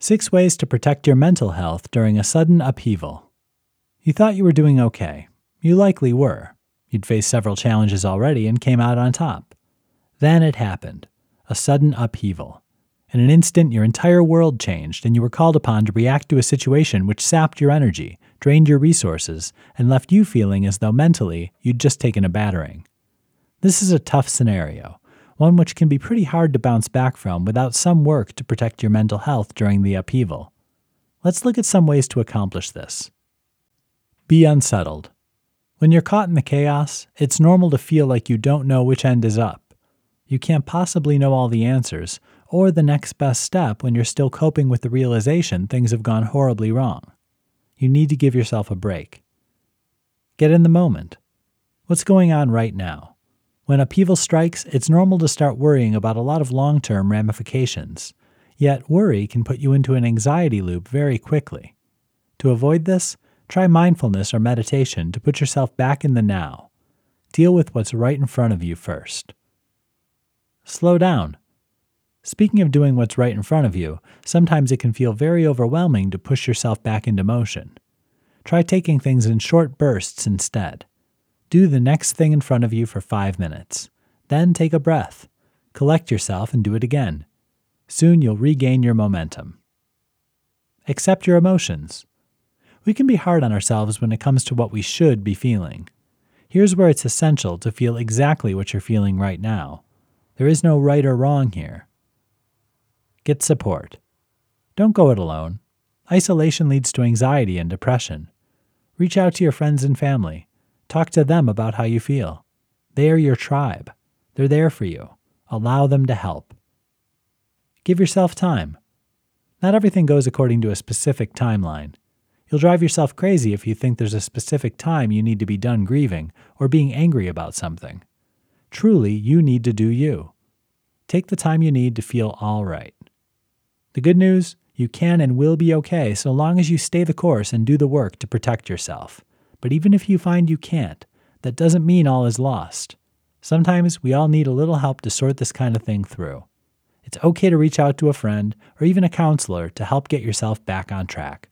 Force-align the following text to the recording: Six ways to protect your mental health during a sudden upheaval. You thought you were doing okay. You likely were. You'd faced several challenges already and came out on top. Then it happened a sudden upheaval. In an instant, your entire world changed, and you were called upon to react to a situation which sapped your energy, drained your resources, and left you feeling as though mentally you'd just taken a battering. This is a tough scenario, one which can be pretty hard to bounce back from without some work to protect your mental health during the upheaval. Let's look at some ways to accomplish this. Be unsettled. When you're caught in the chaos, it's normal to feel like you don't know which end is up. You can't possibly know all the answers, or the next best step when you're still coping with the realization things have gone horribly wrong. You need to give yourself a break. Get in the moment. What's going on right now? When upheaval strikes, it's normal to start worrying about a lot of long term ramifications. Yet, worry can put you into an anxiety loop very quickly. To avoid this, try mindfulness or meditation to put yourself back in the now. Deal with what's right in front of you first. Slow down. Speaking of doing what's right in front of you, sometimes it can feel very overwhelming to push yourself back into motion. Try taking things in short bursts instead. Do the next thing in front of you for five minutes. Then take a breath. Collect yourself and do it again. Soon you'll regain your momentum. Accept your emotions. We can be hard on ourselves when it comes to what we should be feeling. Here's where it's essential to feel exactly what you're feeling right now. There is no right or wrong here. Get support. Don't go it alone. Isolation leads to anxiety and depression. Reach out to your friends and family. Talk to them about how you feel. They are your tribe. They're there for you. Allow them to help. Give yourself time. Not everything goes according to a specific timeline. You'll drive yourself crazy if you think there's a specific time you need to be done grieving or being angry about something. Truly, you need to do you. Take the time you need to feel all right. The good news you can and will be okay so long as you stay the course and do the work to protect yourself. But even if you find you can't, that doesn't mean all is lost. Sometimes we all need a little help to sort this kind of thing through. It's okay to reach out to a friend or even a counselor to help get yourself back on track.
Six 0.00 0.30
ways 0.30 0.56
to 0.58 0.66
protect 0.66 1.08
your 1.08 1.16
mental 1.16 1.50
health 1.50 1.90
during 1.90 2.18
a 2.18 2.24
sudden 2.24 2.60
upheaval. 2.60 3.32
You 4.00 4.12
thought 4.12 4.36
you 4.36 4.44
were 4.44 4.52
doing 4.52 4.78
okay. 4.78 5.26
You 5.60 5.74
likely 5.74 6.12
were. 6.12 6.54
You'd 6.88 7.04
faced 7.04 7.28
several 7.28 7.56
challenges 7.56 8.04
already 8.04 8.46
and 8.46 8.60
came 8.60 8.78
out 8.78 8.96
on 8.96 9.12
top. 9.12 9.56
Then 10.20 10.44
it 10.44 10.54
happened 10.54 11.08
a 11.50 11.54
sudden 11.56 11.94
upheaval. 11.94 12.62
In 13.10 13.18
an 13.18 13.30
instant, 13.30 13.72
your 13.72 13.82
entire 13.82 14.22
world 14.22 14.60
changed, 14.60 15.04
and 15.04 15.16
you 15.16 15.22
were 15.22 15.30
called 15.30 15.56
upon 15.56 15.86
to 15.86 15.92
react 15.92 16.28
to 16.28 16.38
a 16.38 16.42
situation 16.42 17.06
which 17.06 17.24
sapped 17.26 17.60
your 17.60 17.70
energy, 17.70 18.18
drained 18.38 18.68
your 18.68 18.78
resources, 18.78 19.52
and 19.78 19.88
left 19.88 20.12
you 20.12 20.24
feeling 20.24 20.64
as 20.64 20.78
though 20.78 20.92
mentally 20.92 21.52
you'd 21.60 21.80
just 21.80 22.00
taken 22.00 22.24
a 22.24 22.28
battering. 22.28 22.86
This 23.62 23.82
is 23.82 23.90
a 23.90 23.98
tough 23.98 24.28
scenario, 24.28 25.00
one 25.38 25.56
which 25.56 25.74
can 25.74 25.88
be 25.88 25.98
pretty 25.98 26.24
hard 26.24 26.52
to 26.52 26.58
bounce 26.58 26.88
back 26.88 27.16
from 27.16 27.44
without 27.44 27.74
some 27.74 28.04
work 28.04 28.34
to 28.34 28.44
protect 28.44 28.82
your 28.82 28.90
mental 28.90 29.18
health 29.18 29.54
during 29.54 29.82
the 29.82 29.94
upheaval. 29.94 30.52
Let's 31.24 31.44
look 31.44 31.56
at 31.56 31.64
some 31.64 31.86
ways 31.86 32.06
to 32.08 32.20
accomplish 32.20 32.70
this. 32.70 33.10
Be 34.26 34.44
unsettled. 34.44 35.10
When 35.78 35.92
you're 35.92 36.02
caught 36.02 36.28
in 36.28 36.34
the 36.34 36.42
chaos, 36.42 37.06
it's 37.16 37.40
normal 37.40 37.70
to 37.70 37.78
feel 37.78 38.06
like 38.06 38.28
you 38.28 38.36
don't 38.36 38.66
know 38.66 38.82
which 38.82 39.04
end 39.04 39.24
is 39.24 39.38
up. 39.38 39.74
You 40.26 40.38
can't 40.38 40.66
possibly 40.66 41.18
know 41.18 41.32
all 41.32 41.48
the 41.48 41.64
answers, 41.64 42.20
or 42.48 42.70
the 42.70 42.82
next 42.82 43.14
best 43.14 43.42
step 43.42 43.82
when 43.82 43.94
you're 43.94 44.04
still 44.04 44.30
coping 44.30 44.68
with 44.68 44.82
the 44.82 44.90
realization 44.90 45.66
things 45.66 45.92
have 45.92 46.02
gone 46.02 46.24
horribly 46.24 46.72
wrong. 46.72 47.02
You 47.76 47.88
need 47.88 48.08
to 48.08 48.16
give 48.16 48.34
yourself 48.34 48.70
a 48.70 48.76
break. 48.76 49.22
Get 50.36 50.50
in 50.50 50.64
the 50.64 50.68
moment. 50.68 51.16
What's 51.86 52.04
going 52.04 52.32
on 52.32 52.50
right 52.50 52.74
now? 52.74 53.16
When 53.68 53.80
upheaval 53.80 54.16
strikes, 54.16 54.64
it's 54.64 54.88
normal 54.88 55.18
to 55.18 55.28
start 55.28 55.58
worrying 55.58 55.94
about 55.94 56.16
a 56.16 56.22
lot 56.22 56.40
of 56.40 56.50
long 56.50 56.80
term 56.80 57.12
ramifications. 57.12 58.14
Yet, 58.56 58.88
worry 58.88 59.26
can 59.26 59.44
put 59.44 59.58
you 59.58 59.74
into 59.74 59.92
an 59.92 60.06
anxiety 60.06 60.62
loop 60.62 60.88
very 60.88 61.18
quickly. 61.18 61.76
To 62.38 62.50
avoid 62.50 62.86
this, 62.86 63.18
try 63.46 63.66
mindfulness 63.66 64.32
or 64.32 64.40
meditation 64.40 65.12
to 65.12 65.20
put 65.20 65.38
yourself 65.38 65.76
back 65.76 66.02
in 66.02 66.14
the 66.14 66.22
now. 66.22 66.70
Deal 67.34 67.52
with 67.52 67.74
what's 67.74 67.92
right 67.92 68.18
in 68.18 68.24
front 68.24 68.54
of 68.54 68.64
you 68.64 68.74
first. 68.74 69.34
Slow 70.64 70.96
down. 70.96 71.36
Speaking 72.22 72.62
of 72.62 72.70
doing 72.70 72.96
what's 72.96 73.18
right 73.18 73.34
in 73.34 73.42
front 73.42 73.66
of 73.66 73.76
you, 73.76 73.98
sometimes 74.24 74.72
it 74.72 74.80
can 74.80 74.94
feel 74.94 75.12
very 75.12 75.46
overwhelming 75.46 76.10
to 76.10 76.18
push 76.18 76.48
yourself 76.48 76.82
back 76.82 77.06
into 77.06 77.22
motion. 77.22 77.76
Try 78.44 78.62
taking 78.62 78.98
things 78.98 79.26
in 79.26 79.40
short 79.40 79.76
bursts 79.76 80.26
instead. 80.26 80.86
Do 81.50 81.66
the 81.66 81.80
next 81.80 82.12
thing 82.12 82.32
in 82.32 82.42
front 82.42 82.64
of 82.64 82.74
you 82.74 82.84
for 82.84 83.00
five 83.00 83.38
minutes. 83.38 83.88
Then 84.28 84.52
take 84.52 84.74
a 84.74 84.78
breath. 84.78 85.28
Collect 85.72 86.10
yourself 86.10 86.52
and 86.52 86.62
do 86.62 86.74
it 86.74 86.84
again. 86.84 87.24
Soon 87.86 88.20
you'll 88.20 88.36
regain 88.36 88.82
your 88.82 88.94
momentum. 88.94 89.58
Accept 90.86 91.26
your 91.26 91.36
emotions. 91.36 92.04
We 92.84 92.92
can 92.92 93.06
be 93.06 93.16
hard 93.16 93.42
on 93.42 93.52
ourselves 93.52 94.00
when 94.00 94.12
it 94.12 94.20
comes 94.20 94.44
to 94.44 94.54
what 94.54 94.72
we 94.72 94.82
should 94.82 95.24
be 95.24 95.34
feeling. 95.34 95.88
Here's 96.48 96.76
where 96.76 96.88
it's 96.88 97.04
essential 97.04 97.58
to 97.58 97.72
feel 97.72 97.96
exactly 97.96 98.54
what 98.54 98.72
you're 98.72 98.80
feeling 98.80 99.18
right 99.18 99.40
now. 99.40 99.84
There 100.36 100.46
is 100.46 100.64
no 100.64 100.78
right 100.78 101.04
or 101.04 101.16
wrong 101.16 101.52
here. 101.52 101.86
Get 103.24 103.42
support. 103.42 103.98
Don't 104.76 104.92
go 104.92 105.10
it 105.10 105.18
alone. 105.18 105.60
Isolation 106.10 106.68
leads 106.68 106.92
to 106.92 107.02
anxiety 107.02 107.58
and 107.58 107.68
depression. 107.68 108.30
Reach 108.96 109.16
out 109.16 109.34
to 109.34 109.44
your 109.44 109.52
friends 109.52 109.84
and 109.84 109.98
family. 109.98 110.47
Talk 110.88 111.10
to 111.10 111.24
them 111.24 111.48
about 111.48 111.74
how 111.74 111.84
you 111.84 112.00
feel. 112.00 112.44
They 112.94 113.10
are 113.10 113.16
your 113.16 113.36
tribe. 113.36 113.92
They're 114.34 114.48
there 114.48 114.70
for 114.70 114.86
you. 114.86 115.10
Allow 115.50 115.86
them 115.86 116.06
to 116.06 116.14
help. 116.14 116.54
Give 117.84 118.00
yourself 118.00 118.34
time. 118.34 118.78
Not 119.62 119.74
everything 119.74 120.06
goes 120.06 120.26
according 120.26 120.60
to 120.62 120.70
a 120.70 120.76
specific 120.76 121.34
timeline. 121.34 121.94
You'll 122.48 122.60
drive 122.60 122.82
yourself 122.82 123.14
crazy 123.14 123.52
if 123.52 123.66
you 123.66 123.74
think 123.74 123.98
there's 123.98 124.14
a 124.14 124.20
specific 124.20 124.78
time 124.78 125.12
you 125.12 125.22
need 125.22 125.38
to 125.40 125.46
be 125.46 125.58
done 125.58 125.84
grieving 125.84 126.32
or 126.58 126.68
being 126.68 126.94
angry 126.94 127.28
about 127.28 127.54
something. 127.54 128.02
Truly, 128.70 129.12
you 129.12 129.42
need 129.42 129.64
to 129.64 129.72
do 129.72 129.88
you. 129.88 130.32
Take 131.06 131.26
the 131.26 131.36
time 131.36 131.62
you 131.62 131.72
need 131.72 131.96
to 131.96 132.02
feel 132.02 132.36
all 132.40 132.64
right. 132.64 132.94
The 133.92 134.00
good 134.00 134.16
news 134.16 134.56
you 134.74 134.88
can 134.88 135.20
and 135.20 135.36
will 135.36 135.56
be 135.56 135.74
okay 135.74 136.14
so 136.14 136.30
long 136.30 136.58
as 136.58 136.70
you 136.70 136.78
stay 136.78 137.04
the 137.04 137.12
course 137.12 137.52
and 137.52 137.66
do 137.66 137.76
the 137.76 137.88
work 137.88 138.18
to 138.20 138.26
protect 138.26 138.68
yourself. 138.68 139.22
But 139.60 139.72
even 139.72 139.92
if 139.92 140.08
you 140.08 140.18
find 140.18 140.48
you 140.48 140.56
can't, 140.56 141.04
that 141.42 141.56
doesn't 141.56 141.86
mean 141.86 142.06
all 142.06 142.26
is 142.26 142.38
lost. 142.38 142.96
Sometimes 143.40 144.02
we 144.02 144.12
all 144.12 144.28
need 144.28 144.46
a 144.46 144.52
little 144.52 144.76
help 144.76 145.00
to 145.02 145.10
sort 145.10 145.36
this 145.36 145.52
kind 145.52 145.76
of 145.76 145.82
thing 145.82 146.04
through. 146.04 146.44
It's 147.04 147.18
okay 147.24 147.48
to 147.48 147.56
reach 147.56 147.78
out 147.78 147.96
to 147.98 148.08
a 148.08 148.12
friend 148.12 148.54
or 148.80 148.86
even 148.86 149.04
a 149.04 149.08
counselor 149.08 149.70
to 149.70 149.84
help 149.84 150.08
get 150.08 150.22
yourself 150.22 150.64
back 150.64 150.92
on 150.92 151.06
track. 151.06 151.48